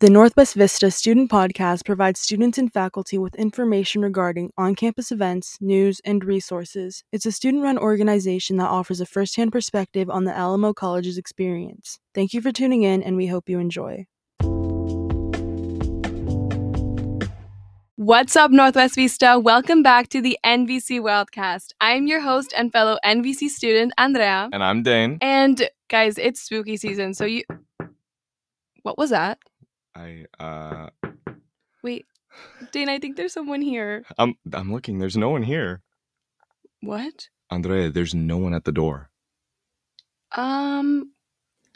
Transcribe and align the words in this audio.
The 0.00 0.10
Northwest 0.10 0.54
Vista 0.54 0.92
Student 0.92 1.28
Podcast 1.28 1.84
provides 1.84 2.20
students 2.20 2.56
and 2.56 2.72
faculty 2.72 3.18
with 3.18 3.34
information 3.34 4.00
regarding 4.00 4.52
on 4.56 4.76
campus 4.76 5.10
events, 5.10 5.58
news, 5.60 6.00
and 6.04 6.24
resources. 6.24 7.02
It's 7.10 7.26
a 7.26 7.32
student 7.32 7.64
run 7.64 7.76
organization 7.76 8.58
that 8.58 8.68
offers 8.68 9.00
a 9.00 9.06
first 9.06 9.34
hand 9.34 9.50
perspective 9.50 10.08
on 10.08 10.22
the 10.22 10.32
Alamo 10.32 10.72
College's 10.72 11.18
experience. 11.18 11.98
Thank 12.14 12.32
you 12.32 12.40
for 12.40 12.52
tuning 12.52 12.84
in, 12.84 13.02
and 13.02 13.16
we 13.16 13.26
hope 13.26 13.48
you 13.48 13.58
enjoy. 13.58 14.06
What's 17.96 18.36
up, 18.36 18.52
Northwest 18.52 18.94
Vista? 18.94 19.36
Welcome 19.42 19.82
back 19.82 20.10
to 20.10 20.20
the 20.20 20.38
NVC 20.46 21.00
Wildcast. 21.00 21.72
I'm 21.80 22.06
your 22.06 22.20
host 22.20 22.54
and 22.56 22.70
fellow 22.70 22.98
NVC 23.04 23.48
student, 23.48 23.94
Andrea. 23.98 24.48
And 24.52 24.62
I'm 24.62 24.84
Dane. 24.84 25.18
And 25.20 25.68
guys, 25.88 26.18
it's 26.18 26.40
spooky 26.40 26.76
season, 26.76 27.14
so 27.14 27.24
you. 27.24 27.42
What 28.82 28.96
was 28.96 29.10
that? 29.10 29.38
I 29.98 30.24
uh 30.38 30.88
Wait, 31.82 32.06
Dane, 32.72 32.88
I 32.88 32.98
think 32.98 33.16
there's 33.16 33.32
someone 33.32 33.62
here. 33.62 34.04
I'm 34.16 34.34
I'm 34.52 34.72
looking. 34.72 34.98
There's 34.98 35.16
no 35.16 35.30
one 35.30 35.42
here. 35.42 35.82
What? 36.80 37.28
Andrea, 37.50 37.90
there's 37.90 38.14
no 38.14 38.36
one 38.36 38.54
at 38.54 38.64
the 38.64 38.72
door. 38.72 39.10
Um, 40.36 41.12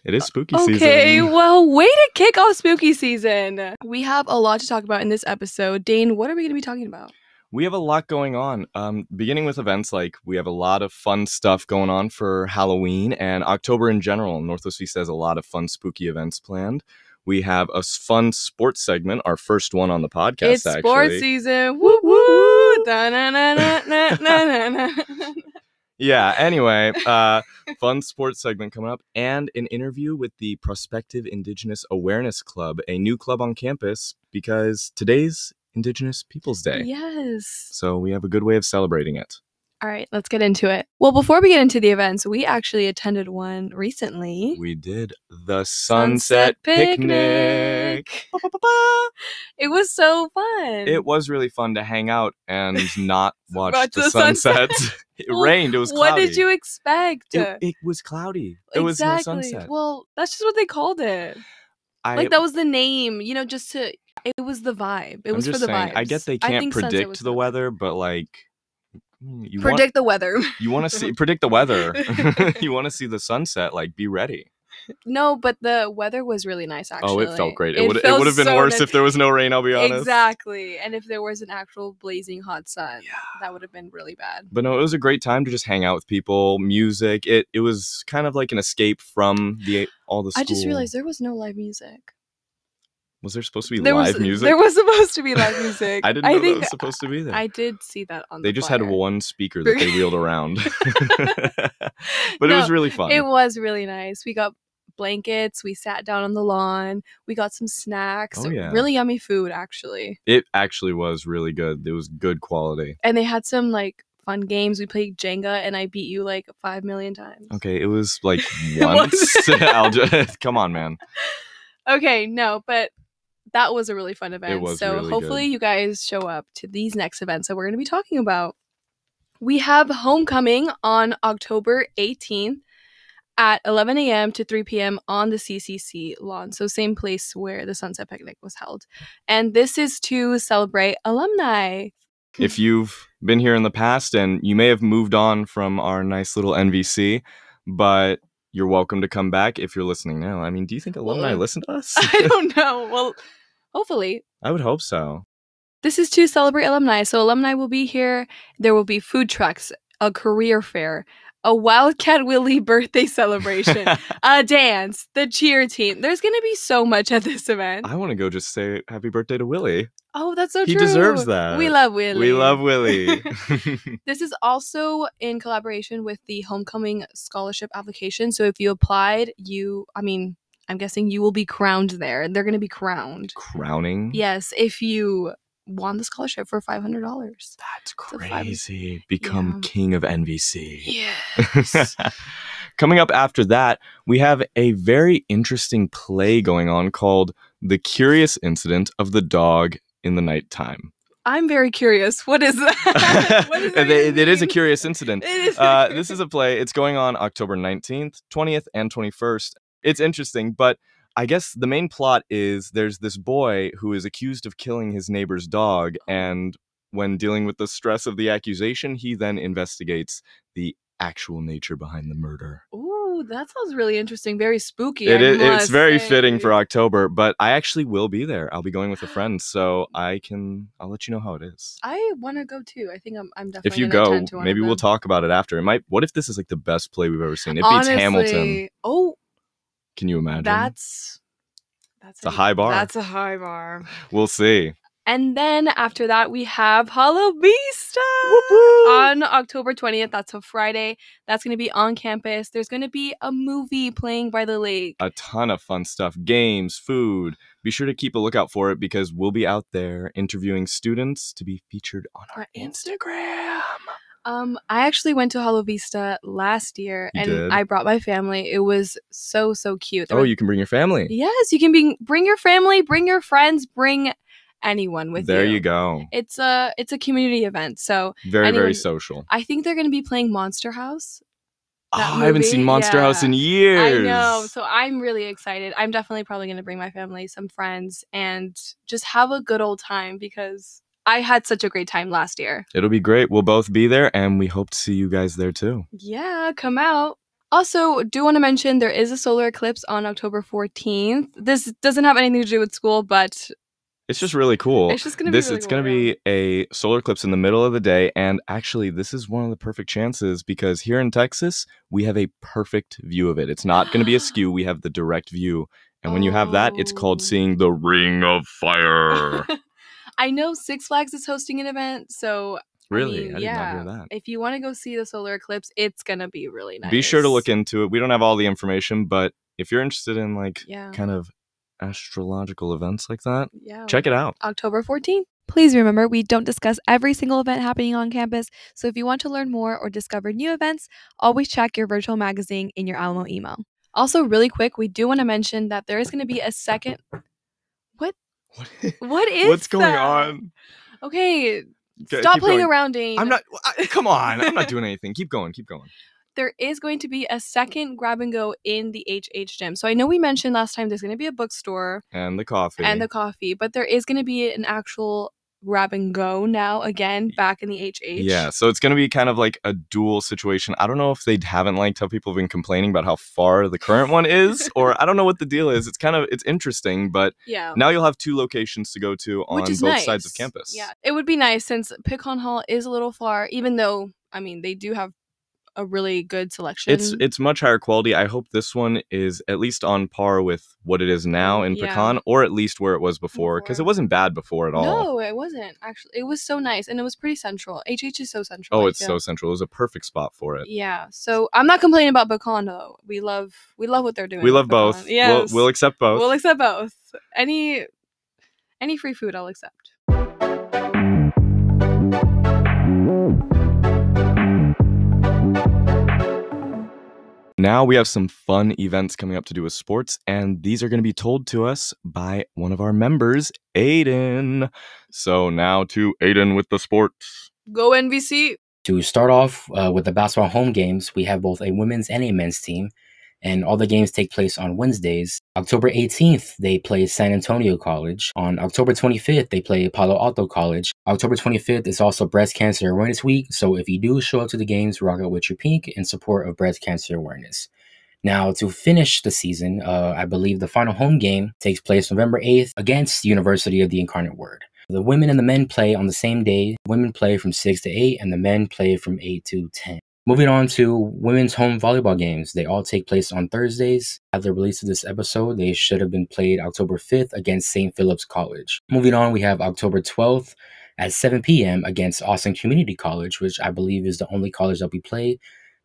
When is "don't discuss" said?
336.23-336.79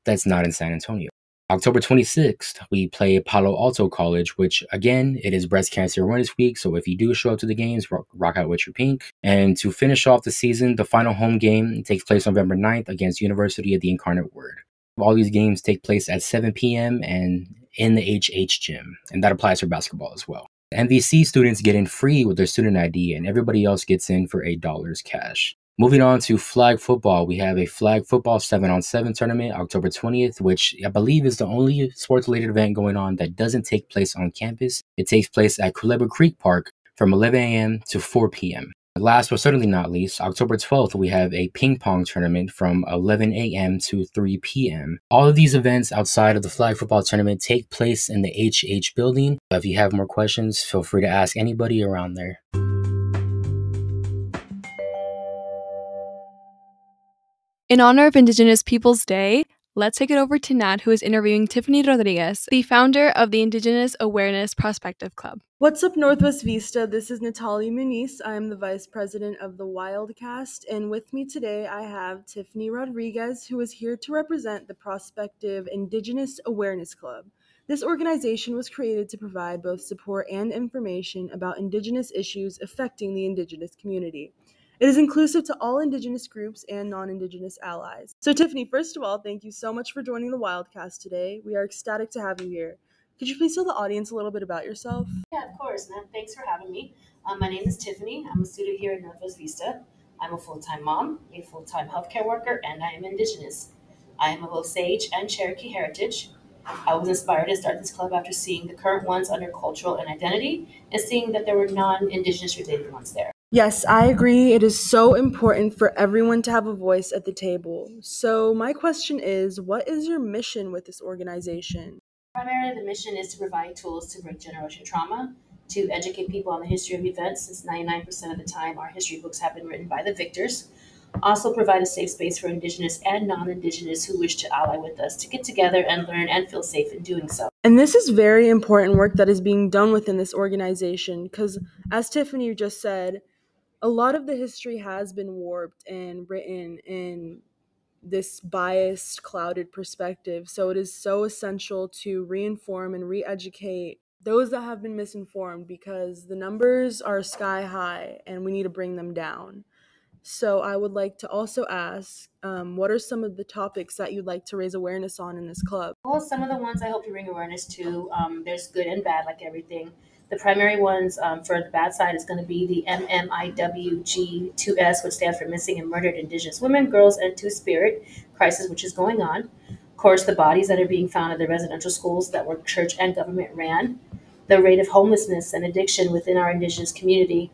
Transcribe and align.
that's 0.06 0.28
not 0.28 0.46
in 0.46 0.52
San 0.52 0.72
Antonio. 0.72 1.10
October 1.50 1.80
26th, 1.80 2.60
we 2.72 2.90
play 2.90 3.18
Palo 3.22 3.56
Alto 3.58 3.88
College, 3.88 4.38
which 4.38 4.66
again, 4.74 5.18
it 5.24 5.34
is 5.34 5.46
Breast 5.46 5.72
Cancer 5.72 6.04
Awareness 6.04 6.38
Week. 6.38 6.58
So 6.58 6.76
if 6.76 6.86
you 6.90 6.98
do 6.98 7.14
show 7.14 7.32
up 7.32 7.40
to 7.40 7.46
the 7.46 7.56
games, 7.56 7.90
rock, 7.90 8.06
rock 8.14 8.36
out 8.36 8.50
with 8.50 8.68
your 8.68 8.74
pink. 8.74 9.14
And 9.24 9.56
to 9.58 9.72
finish 9.72 10.06
off 10.08 10.24
the 10.24 10.32
season, 10.32 10.76
the 10.76 10.84
final 10.84 11.14
home 11.14 11.38
game 11.38 11.84
takes 11.84 12.04
place 12.04 12.26
November 12.26 12.58
9th 12.58 12.90
against 12.90 13.22
University 13.22 13.74
of 13.74 13.80
the 13.80 13.90
Incarnate 13.90 14.34
Word. 14.34 14.58
All 15.00 15.16
these 15.16 15.30
games 15.30 15.62
take 15.62 15.84
place 15.84 16.10
at 16.10 16.22
7 16.22 16.52
p.m. 16.52 17.02
and 17.04 17.48
in 17.78 17.96
the 17.96 18.20
HH 18.20 18.60
gym, 18.60 18.98
and 19.12 19.24
that 19.24 19.32
applies 19.32 19.62
for 19.62 19.68
basketball 19.68 20.12
as 20.14 20.28
well. 20.28 20.48
NVC 20.74 21.26
students 21.26 21.62
get 21.62 21.76
in 21.76 21.86
free 21.86 22.26
with 22.26 22.36
their 22.36 22.46
student 22.46 22.76
ID, 22.76 23.14
and 23.14 23.26
everybody 23.26 23.64
else 23.64 23.86
gets 23.86 24.10
in 24.10 24.28
for 24.28 24.44
$8 24.44 25.04
cash. 25.06 25.56
Moving 25.80 26.02
on 26.02 26.20
to 26.22 26.40
flag 26.40 26.80
football, 26.80 27.28
we 27.28 27.38
have 27.38 27.60
a 27.60 27.68
flag 27.68 28.08
football 28.08 28.40
7 28.40 28.68
on 28.68 28.82
7 28.82 29.14
tournament 29.14 29.54
October 29.54 29.90
20th, 29.90 30.42
which 30.42 30.76
I 30.84 30.90
believe 30.90 31.24
is 31.24 31.38
the 31.38 31.46
only 31.46 31.92
sports 31.92 32.28
related 32.28 32.50
event 32.50 32.74
going 32.74 32.98
on 32.98 33.18
that 33.18 33.36
doesn't 33.36 33.62
take 33.62 33.88
place 33.88 34.16
on 34.16 34.32
campus. 34.32 34.82
It 34.98 35.08
takes 35.08 35.30
place 35.30 35.60
at 35.60 35.76
Culebra 35.76 36.10
Creek 36.10 36.40
Park 36.40 36.72
from 36.96 37.14
11 37.14 37.40
a.m. 37.40 37.84
to 37.90 38.00
4 38.00 38.28
p.m. 38.28 38.72
Last 38.96 39.30
but 39.30 39.40
certainly 39.40 39.68
not 39.68 39.92
least, 39.92 40.20
October 40.20 40.58
12th, 40.58 40.96
we 40.96 41.10
have 41.10 41.32
a 41.32 41.50
ping 41.50 41.78
pong 41.78 42.06
tournament 42.06 42.50
from 42.50 42.84
11 42.92 43.32
a.m. 43.34 43.78
to 43.82 44.04
3 44.04 44.40
p.m. 44.40 44.98
All 45.12 45.28
of 45.28 45.36
these 45.36 45.54
events 45.54 45.92
outside 45.92 46.36
of 46.36 46.42
the 46.42 46.50
flag 46.50 46.78
football 46.78 47.04
tournament 47.04 47.40
take 47.40 47.70
place 47.70 48.10
in 48.10 48.24
the 48.24 48.32
HH 48.32 48.96
building. 48.96 49.38
If 49.52 49.64
you 49.64 49.78
have 49.78 49.94
more 49.94 50.08
questions, 50.08 50.64
feel 50.64 50.82
free 50.82 51.02
to 51.02 51.08
ask 51.08 51.38
anybody 51.38 51.84
around 51.84 52.16
there. 52.16 52.40
In 57.70 57.82
honor 57.82 58.06
of 58.06 58.16
Indigenous 58.16 58.64
Peoples 58.64 59.04
Day, 59.04 59.44
let's 59.76 59.98
take 59.98 60.10
it 60.10 60.18
over 60.18 60.40
to 60.40 60.54
Nat, 60.54 60.80
who 60.80 60.92
is 60.92 61.04
interviewing 61.04 61.48
Tiffany 61.48 61.84
Rodriguez, 61.84 62.48
the 62.50 62.62
founder 62.62 63.10
of 63.10 63.30
the 63.30 63.42
Indigenous 63.42 63.94
Awareness 64.00 64.54
Prospective 64.54 65.18
Club. 65.18 65.42
What's 65.58 65.84
up, 65.84 65.98
Northwest 65.98 66.46
Vista? 66.46 66.88
This 66.88 67.12
is 67.12 67.20
Natalie 67.20 67.70
Muniz. 67.70 68.22
I 68.24 68.36
am 68.36 68.48
the 68.48 68.56
vice 68.56 68.88
president 68.88 69.40
of 69.42 69.58
the 69.58 69.66
Wildcast, 69.66 70.64
and 70.72 70.90
with 70.90 71.12
me 71.12 71.26
today 71.26 71.68
I 71.68 71.82
have 71.82 72.26
Tiffany 72.26 72.70
Rodriguez, 72.70 73.46
who 73.46 73.60
is 73.60 73.74
here 73.74 73.98
to 73.98 74.14
represent 74.14 74.70
the 74.70 74.74
Prospective 74.74 75.68
Indigenous 75.70 76.40
Awareness 76.46 76.96
Club. 76.96 77.26
This 77.68 77.84
organization 77.84 78.56
was 78.56 78.70
created 78.70 79.10
to 79.10 79.18
provide 79.18 79.62
both 79.62 79.82
support 79.82 80.28
and 80.32 80.54
information 80.54 81.30
about 81.34 81.60
Indigenous 81.60 82.14
issues 82.16 82.60
affecting 82.62 83.14
the 83.14 83.26
Indigenous 83.26 83.76
community. 83.76 84.32
It 84.80 84.88
is 84.88 84.98
inclusive 85.00 85.44
to 85.46 85.58
all 85.60 85.80
Indigenous 85.80 86.28
groups 86.28 86.64
and 86.70 86.88
non 86.88 87.10
Indigenous 87.10 87.58
allies. 87.64 88.16
So, 88.20 88.32
Tiffany, 88.32 88.64
first 88.66 88.96
of 88.96 89.02
all, 89.02 89.18
thank 89.18 89.44
you 89.44 89.52
so 89.52 89.74
much 89.74 89.92
for 89.92 90.04
joining 90.04 90.30
the 90.30 90.38
Wildcast 90.38 91.02
today. 91.02 91.42
We 91.44 91.56
are 91.56 91.66
ecstatic 91.66 92.12
to 92.12 92.22
have 92.22 92.40
you 92.42 92.48
here. 92.48 92.78
Could 93.18 93.28
you 93.28 93.40
please 93.40 93.56
tell 93.56 93.66
the 93.66 93.74
audience 93.74 94.12
a 94.12 94.16
little 94.16 94.30
bit 94.30 94.44
about 94.44 94.66
yourself? 94.66 95.08
Yeah, 95.34 95.50
of 95.52 95.58
course. 95.58 95.90
Thanks 96.14 96.36
for 96.36 96.44
having 96.46 96.72
me. 96.72 96.94
Um, 97.26 97.40
my 97.40 97.50
name 97.50 97.64
is 97.66 97.76
Tiffany. 97.76 98.24
I'm 98.32 98.44
a 98.44 98.46
student 98.46 98.80
here 98.80 98.94
at 98.94 99.02
Northwest 99.02 99.40
Vista. 99.40 99.82
I'm 100.22 100.36
a 100.36 100.38
full 100.38 100.60
time 100.60 100.84
mom, 100.84 101.22
a 101.34 101.42
full 101.42 101.64
time 101.64 101.90
healthcare 101.90 102.28
worker, 102.28 102.62
and 102.64 102.84
I 102.84 102.92
am 102.92 103.04
Indigenous. 103.04 103.70
I 104.20 104.30
am 104.30 104.44
of 104.44 104.52
Osage 104.52 105.10
and 105.12 105.28
Cherokee 105.28 105.72
heritage. 105.72 106.30
I 106.86 106.94
was 106.94 107.08
inspired 107.08 107.48
to 107.48 107.58
start 107.58 107.82
this 107.82 107.92
club 107.92 108.14
after 108.14 108.32
seeing 108.32 108.68
the 108.68 108.76
current 108.76 109.08
ones 109.08 109.32
under 109.32 109.50
cultural 109.50 109.96
and 109.96 110.08
identity 110.08 110.86
and 110.92 111.02
seeing 111.02 111.32
that 111.32 111.48
there 111.48 111.58
were 111.58 111.68
non 111.68 112.12
Indigenous 112.12 112.60
related 112.60 112.94
ones 112.94 113.14
there. 113.14 113.32
Yes, 113.50 113.86
I 113.86 114.08
agree. 114.08 114.52
It 114.52 114.62
is 114.62 114.78
so 114.78 115.14
important 115.14 115.74
for 115.74 115.98
everyone 115.98 116.42
to 116.42 116.52
have 116.52 116.68
a 116.68 116.74
voice 116.74 117.14
at 117.14 117.24
the 117.24 117.32
table. 117.32 117.90
So, 118.02 118.54
my 118.54 118.74
question 118.74 119.22
is 119.22 119.62
what 119.62 119.88
is 119.88 120.06
your 120.06 120.20
mission 120.20 120.74
with 120.74 120.86
this 120.86 121.02
organization? 121.02 122.02
Primarily, 122.36 122.78
the 122.78 122.86
mission 122.86 123.16
is 123.16 123.30
to 123.30 123.38
provide 123.38 123.78
tools 123.78 124.14
to 124.14 124.22
break 124.22 124.42
generation 124.42 124.84
trauma, 124.84 125.34
to 125.70 125.90
educate 125.92 126.28
people 126.28 126.52
on 126.52 126.60
the 126.60 126.68
history 126.68 126.98
of 126.98 127.06
events, 127.06 127.46
since 127.46 127.66
99% 127.66 128.34
of 128.34 128.38
the 128.38 128.44
time 128.44 128.78
our 128.78 128.90
history 128.90 129.22
books 129.22 129.40
have 129.40 129.56
been 129.56 129.66
written 129.66 129.88
by 129.88 130.04
the 130.04 130.14
victors. 130.14 130.68
Also, 131.24 131.54
provide 131.54 131.82
a 131.82 131.86
safe 131.86 132.10
space 132.10 132.38
for 132.38 132.48
Indigenous 132.48 133.00
and 133.06 133.30
non 133.30 133.50
Indigenous 133.50 134.04
who 134.04 134.20
wish 134.20 134.36
to 134.36 134.54
ally 134.54 134.76
with 134.76 135.00
us 135.00 135.16
to 135.16 135.30
get 135.30 135.46
together 135.46 135.86
and 135.88 136.06
learn 136.06 136.28
and 136.28 136.50
feel 136.50 136.64
safe 136.64 136.92
in 136.92 137.02
doing 137.02 137.30
so. 137.30 137.48
And 137.64 137.80
this 137.80 137.96
is 137.96 138.10
very 138.10 138.50
important 138.50 138.96
work 138.96 139.14
that 139.14 139.30
is 139.30 139.40
being 139.40 139.70
done 139.70 139.94
within 139.94 140.18
this 140.18 140.34
organization 140.34 141.24
because, 141.24 141.58
as 141.94 142.10
Tiffany 142.10 142.54
just 142.54 142.82
said, 142.82 143.22
a 143.82 143.88
lot 143.88 144.16
of 144.16 144.26
the 144.26 144.36
history 144.36 144.78
has 144.78 145.14
been 145.14 145.34
warped 145.34 145.88
and 145.88 146.30
written 146.30 146.80
in 146.80 147.42
this 148.02 148.40
biased, 148.40 149.24
clouded 149.24 149.72
perspective. 149.72 150.50
So 150.50 150.70
it 150.70 150.78
is 150.78 150.94
so 150.94 151.24
essential 151.24 151.90
to 151.90 152.26
reinform 152.26 152.96
and 152.96 153.08
re 153.08 153.24
educate 153.24 154.00
those 154.22 154.50
that 154.52 154.62
have 154.62 154.82
been 154.82 154.96
misinformed 154.96 155.68
because 155.68 156.28
the 156.28 156.36
numbers 156.36 157.02
are 157.02 157.24
sky 157.24 157.64
high 157.64 158.20
and 158.26 158.44
we 158.44 158.52
need 158.52 158.64
to 158.64 158.70
bring 158.70 158.96
them 158.96 159.14
down. 159.14 159.64
So 160.22 160.60
I 160.60 160.76
would 160.76 160.92
like 160.92 161.18
to 161.20 161.30
also 161.30 161.66
ask, 161.68 162.30
um, 162.44 162.76
what 162.76 162.92
are 162.92 163.00
some 163.00 163.24
of 163.24 163.38
the 163.38 163.46
topics 163.46 163.96
that 163.96 164.12
you'd 164.12 164.26
like 164.26 164.44
to 164.48 164.58
raise 164.58 164.74
awareness 164.74 165.20
on 165.20 165.38
in 165.38 165.48
this 165.48 165.62
club? 165.62 165.96
Well, 166.04 166.20
some 166.20 166.44
of 166.44 166.50
the 166.50 166.58
ones 166.58 166.82
I 166.82 166.90
hope 166.90 167.06
to 167.06 167.12
bring 167.12 167.30
awareness 167.30 167.66
to, 167.68 168.12
um, 168.12 168.44
there's 168.44 168.68
good 168.68 168.88
and 168.88 169.04
bad, 169.04 169.26
like 169.26 169.42
everything. 169.42 169.94
The 170.30 170.36
primary 170.36 170.78
ones 170.78 171.18
um, 171.20 171.42
for 171.44 171.64
the 171.64 171.70
bad 171.70 171.94
side 171.94 172.14
is 172.14 172.26
going 172.26 172.42
to 172.42 172.46
be 172.46 172.68
the 172.68 172.84
MMIWG2S, 172.92 175.06
which 175.06 175.14
stands 175.14 175.40
for 175.40 175.48
Missing 175.48 175.80
and 175.80 175.90
Murdered 175.90 176.16
Indigenous 176.16 176.60
Women, 176.60 176.90
Girls, 176.90 177.18
and 177.18 177.38
Two 177.38 177.50
Spirit 177.50 178.06
crisis, 178.36 178.70
which 178.70 178.84
is 178.84 178.92
going 178.92 179.22
on. 179.22 179.50
Of 179.70 179.96
course, 179.96 180.26
the 180.26 180.36
bodies 180.36 180.68
that 180.68 180.82
are 180.82 180.88
being 180.88 181.08
found 181.08 181.32
at 181.32 181.40
the 181.40 181.48
residential 181.48 181.90
schools 181.90 182.32
that 182.32 182.46
were 182.46 182.58
church 182.58 182.98
and 183.00 183.16
government 183.16 183.56
ran, 183.56 184.02
the 184.48 184.62
rate 184.62 184.80
of 184.80 184.90
homelessness 184.90 185.54
and 185.54 185.64
addiction 185.64 186.12
within 186.12 186.36
our 186.36 186.52
Indigenous 186.52 186.92
community, 186.92 187.50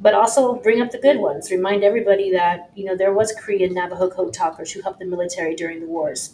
but 0.00 0.14
also 0.14 0.54
bring 0.54 0.80
up 0.80 0.92
the 0.92 0.98
good 0.98 1.18
ones. 1.18 1.50
Remind 1.50 1.84
everybody 1.84 2.32
that 2.32 2.70
you 2.74 2.86
know 2.86 2.96
there 2.96 3.12
was 3.12 3.32
Cree 3.32 3.62
and 3.62 3.74
Navajo 3.74 4.08
code 4.08 4.32
talkers 4.32 4.72
who 4.72 4.80
helped 4.80 5.00
the 5.00 5.04
military 5.04 5.54
during 5.54 5.80
the 5.80 5.86
wars. 5.86 6.32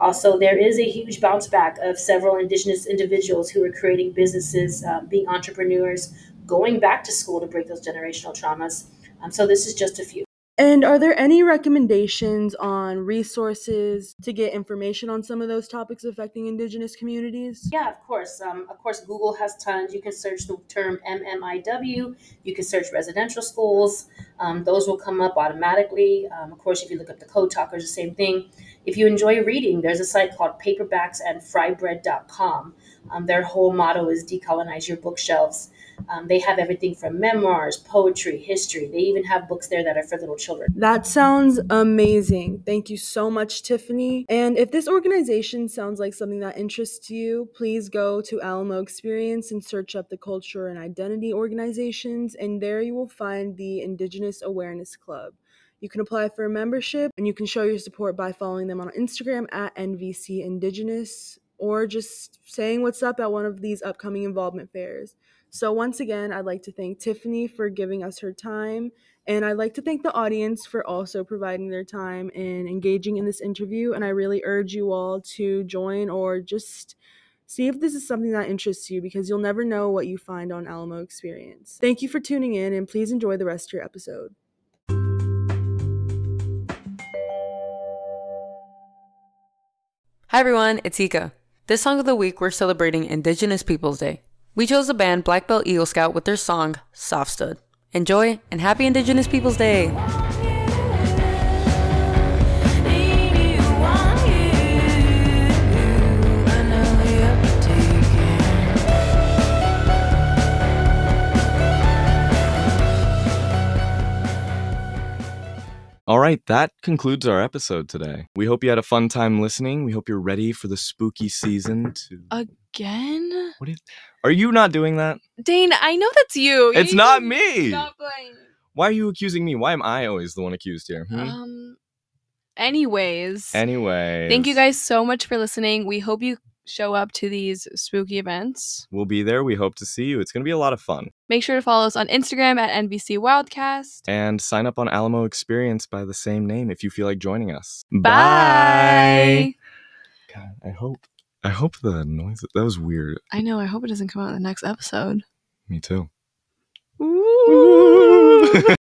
Also, 0.00 0.38
there 0.38 0.58
is 0.58 0.78
a 0.78 0.84
huge 0.84 1.20
bounce 1.20 1.46
back 1.48 1.78
of 1.78 1.98
several 1.98 2.36
Indigenous 2.36 2.86
individuals 2.86 3.50
who 3.50 3.64
are 3.64 3.72
creating 3.72 4.12
businesses, 4.12 4.84
um, 4.84 5.06
being 5.06 5.26
entrepreneurs, 5.28 6.12
going 6.46 6.78
back 6.78 7.02
to 7.04 7.12
school 7.12 7.40
to 7.40 7.46
break 7.46 7.66
those 7.66 7.86
generational 7.86 8.38
traumas. 8.38 8.84
Um, 9.22 9.30
so, 9.30 9.46
this 9.46 9.66
is 9.66 9.74
just 9.74 9.98
a 9.98 10.04
few. 10.04 10.25
And 10.58 10.84
are 10.86 10.98
there 10.98 11.18
any 11.18 11.42
recommendations 11.42 12.54
on 12.54 13.00
resources 13.00 14.16
to 14.22 14.32
get 14.32 14.54
information 14.54 15.10
on 15.10 15.22
some 15.22 15.42
of 15.42 15.48
those 15.48 15.68
topics 15.68 16.02
affecting 16.02 16.46
Indigenous 16.46 16.96
communities? 16.96 17.68
Yeah, 17.70 17.90
of 17.90 18.00
course. 18.06 18.40
Um, 18.40 18.66
of 18.70 18.78
course, 18.78 19.00
Google 19.00 19.34
has 19.34 19.54
tons. 19.56 19.92
You 19.92 20.00
can 20.00 20.12
search 20.12 20.46
the 20.46 20.56
term 20.68 20.98
MMIW. 21.06 22.16
You 22.44 22.54
can 22.54 22.64
search 22.64 22.86
residential 22.90 23.42
schools. 23.42 24.06
Um, 24.40 24.64
those 24.64 24.88
will 24.88 24.96
come 24.96 25.20
up 25.20 25.36
automatically. 25.36 26.26
Um, 26.28 26.52
of 26.52 26.58
course, 26.58 26.82
if 26.82 26.90
you 26.90 26.96
look 26.96 27.10
up 27.10 27.20
the 27.20 27.26
code 27.26 27.50
talkers, 27.50 27.82
the 27.82 27.88
same 27.88 28.14
thing. 28.14 28.48
If 28.86 28.96
you 28.96 29.06
enjoy 29.06 29.42
reading, 29.44 29.82
there's 29.82 30.00
a 30.00 30.06
site 30.06 30.34
called 30.34 30.52
paperbacks 30.58 31.20
paperbacksandfrybread.com. 31.20 32.74
Um, 33.10 33.26
their 33.26 33.42
whole 33.42 33.74
motto 33.74 34.08
is 34.08 34.24
decolonize 34.24 34.88
your 34.88 34.96
bookshelves. 34.96 35.70
Um, 36.08 36.28
they 36.28 36.38
have 36.40 36.58
everything 36.58 36.94
from 36.94 37.20
memoirs, 37.20 37.76
poetry, 37.78 38.38
history. 38.38 38.86
They 38.86 38.98
even 38.98 39.24
have 39.24 39.48
books 39.48 39.68
there 39.68 39.84
that 39.84 39.96
are 39.96 40.02
for 40.02 40.18
little 40.18 40.36
children. 40.36 40.72
That 40.76 41.06
sounds 41.06 41.60
amazing. 41.70 42.62
Thank 42.64 42.90
you 42.90 42.96
so 42.96 43.30
much, 43.30 43.62
Tiffany. 43.62 44.26
And 44.28 44.56
if 44.56 44.70
this 44.70 44.88
organization 44.88 45.68
sounds 45.68 45.98
like 46.00 46.14
something 46.14 46.40
that 46.40 46.56
interests 46.56 47.10
you, 47.10 47.48
please 47.54 47.88
go 47.88 48.20
to 48.22 48.40
Alamo 48.40 48.80
Experience 48.80 49.50
and 49.50 49.64
search 49.64 49.96
up 49.96 50.08
the 50.08 50.16
culture 50.16 50.68
and 50.68 50.78
identity 50.78 51.32
organizations, 51.32 52.34
and 52.34 52.60
there 52.60 52.80
you 52.80 52.94
will 52.94 53.08
find 53.08 53.56
the 53.56 53.82
Indigenous 53.82 54.42
Awareness 54.42 54.96
Club. 54.96 55.34
You 55.80 55.88
can 55.88 56.00
apply 56.00 56.30
for 56.30 56.44
a 56.44 56.50
membership 56.50 57.12
and 57.18 57.26
you 57.26 57.34
can 57.34 57.46
show 57.46 57.62
your 57.62 57.78
support 57.78 58.16
by 58.16 58.32
following 58.32 58.66
them 58.66 58.80
on 58.80 58.90
Instagram 58.98 59.46
at 59.52 59.76
NVC 59.76 60.44
Indigenous 60.44 61.38
or 61.58 61.86
just 61.86 62.38
saying 62.44 62.82
what's 62.82 63.02
up 63.02 63.20
at 63.20 63.32
one 63.32 63.46
of 63.46 63.60
these 63.60 63.82
upcoming 63.82 64.24
involvement 64.24 64.72
fairs. 64.72 65.14
So, 65.56 65.72
once 65.72 66.00
again, 66.00 66.34
I'd 66.34 66.44
like 66.44 66.62
to 66.64 66.72
thank 66.72 66.98
Tiffany 66.98 67.46
for 67.46 67.70
giving 67.70 68.04
us 68.04 68.18
her 68.18 68.30
time. 68.30 68.92
And 69.26 69.42
I'd 69.42 69.56
like 69.56 69.72
to 69.74 69.80
thank 69.80 70.02
the 70.02 70.12
audience 70.12 70.66
for 70.66 70.86
also 70.86 71.24
providing 71.24 71.70
their 71.70 71.82
time 71.82 72.30
and 72.34 72.68
engaging 72.68 73.16
in 73.16 73.24
this 73.24 73.40
interview. 73.40 73.94
And 73.94 74.04
I 74.04 74.08
really 74.08 74.42
urge 74.44 74.74
you 74.74 74.92
all 74.92 75.22
to 75.36 75.64
join 75.64 76.10
or 76.10 76.40
just 76.40 76.94
see 77.46 77.68
if 77.68 77.80
this 77.80 77.94
is 77.94 78.06
something 78.06 78.32
that 78.32 78.50
interests 78.50 78.90
you 78.90 79.00
because 79.00 79.30
you'll 79.30 79.38
never 79.38 79.64
know 79.64 79.88
what 79.88 80.06
you 80.06 80.18
find 80.18 80.52
on 80.52 80.68
Alamo 80.68 80.98
Experience. 80.98 81.78
Thank 81.80 82.02
you 82.02 82.08
for 82.10 82.20
tuning 82.20 82.52
in 82.52 82.74
and 82.74 82.86
please 82.86 83.10
enjoy 83.10 83.38
the 83.38 83.46
rest 83.46 83.70
of 83.70 83.72
your 83.72 83.82
episode. 83.82 84.34
Hi 90.28 90.40
everyone, 90.40 90.82
it's 90.84 91.00
Ika. 91.00 91.32
This 91.66 91.80
song 91.80 91.98
of 91.98 92.04
the 92.04 92.14
week, 92.14 92.42
we're 92.42 92.50
celebrating 92.50 93.06
Indigenous 93.06 93.62
Peoples 93.62 93.98
Day. 94.00 94.20
We 94.56 94.66
chose 94.66 94.86
the 94.86 94.94
band 94.94 95.22
Black 95.22 95.46
Belt 95.46 95.66
Eagle 95.66 95.84
Scout 95.84 96.14
with 96.14 96.24
their 96.24 96.34
song, 96.34 96.76
Soft 96.90 97.30
Stud. 97.30 97.58
Enjoy 97.92 98.40
and 98.50 98.58
happy 98.58 98.86
Indigenous 98.86 99.28
Peoples 99.28 99.58
Day! 99.58 99.90
All 116.08 116.20
right, 116.20 116.40
that 116.46 116.70
concludes 116.82 117.26
our 117.26 117.42
episode 117.42 117.90
today. 117.90 118.28
We 118.36 118.46
hope 118.46 118.64
you 118.64 118.70
had 118.70 118.78
a 118.78 118.82
fun 118.82 119.10
time 119.10 119.42
listening. 119.42 119.84
We 119.84 119.92
hope 119.92 120.08
you're 120.08 120.20
ready 120.20 120.52
for 120.52 120.68
the 120.68 120.76
spooky 120.78 121.28
season 121.28 121.92
to 122.08 122.46
Again? 122.76 123.52
What 123.58 123.70
is 123.70 123.80
Are 124.22 124.30
you 124.30 124.52
not 124.52 124.70
doing 124.70 124.96
that? 124.96 125.18
Dane, 125.42 125.72
I 125.80 125.96
know 125.96 126.10
that's 126.14 126.36
you. 126.36 126.72
It's 126.74 126.92
You 126.92 126.96
not 126.96 127.22
me. 127.22 127.70
Stop 127.70 127.96
playing. 127.96 128.34
Why 128.74 128.88
are 128.88 128.92
you 128.92 129.08
accusing 129.08 129.46
me? 129.46 129.54
Why 129.54 129.72
am 129.72 129.82
I 129.82 130.04
always 130.04 130.34
the 130.34 130.42
one 130.42 130.52
accused 130.52 130.86
here? 130.88 131.06
Hmm? 131.08 131.18
Um. 131.20 131.76
Anyways, 132.58 133.54
anyway, 133.54 134.28
thank 134.30 134.46
you 134.46 134.54
guys 134.54 134.80
so 134.80 135.04
much 135.04 135.26
for 135.26 135.36
listening. 135.36 135.86
We 135.86 135.98
hope 135.98 136.22
you 136.22 136.38
show 136.66 136.94
up 136.94 137.12
to 137.12 137.28
these 137.28 137.68
spooky 137.74 138.18
events. 138.18 138.86
We'll 138.90 139.04
be 139.04 139.22
there. 139.22 139.44
We 139.44 139.54
hope 139.54 139.74
to 139.76 139.86
see 139.86 140.04
you. 140.04 140.20
It's 140.20 140.32
going 140.32 140.42
to 140.42 140.44
be 140.44 140.50
a 140.50 140.58
lot 140.58 140.72
of 140.72 140.80
fun. 140.80 141.10
Make 141.28 141.42
sure 141.42 141.56
to 141.56 141.62
follow 141.62 141.86
us 141.86 141.96
on 141.96 142.08
Instagram 142.08 142.58
at 142.58 142.70
NVC 142.84 143.18
Wildcast. 143.18 144.02
And 144.08 144.40
sign 144.40 144.66
up 144.66 144.78
on 144.78 144.88
Alamo 144.88 145.24
Experience 145.24 145.86
by 145.86 146.04
the 146.04 146.14
same 146.14 146.46
name 146.46 146.70
if 146.70 146.82
you 146.82 146.90
feel 146.90 147.06
like 147.06 147.18
joining 147.18 147.52
us. 147.52 147.84
Bye. 147.92 149.54
God, 150.34 150.54
I 150.64 150.70
hope. 150.70 151.06
I 151.46 151.50
hope 151.50 151.78
the 151.78 152.04
noise. 152.04 152.40
That 152.54 152.64
was 152.64 152.76
weird. 152.76 153.20
I 153.32 153.40
know. 153.40 153.60
I 153.60 153.66
hope 153.66 153.84
it 153.84 153.86
doesn't 153.86 154.08
come 154.08 154.20
out 154.20 154.30
in 154.30 154.34
the 154.34 154.40
next 154.40 154.64
episode. 154.64 155.22
Me 155.68 155.78
too. 155.78 156.10
Ooh. 157.00 158.50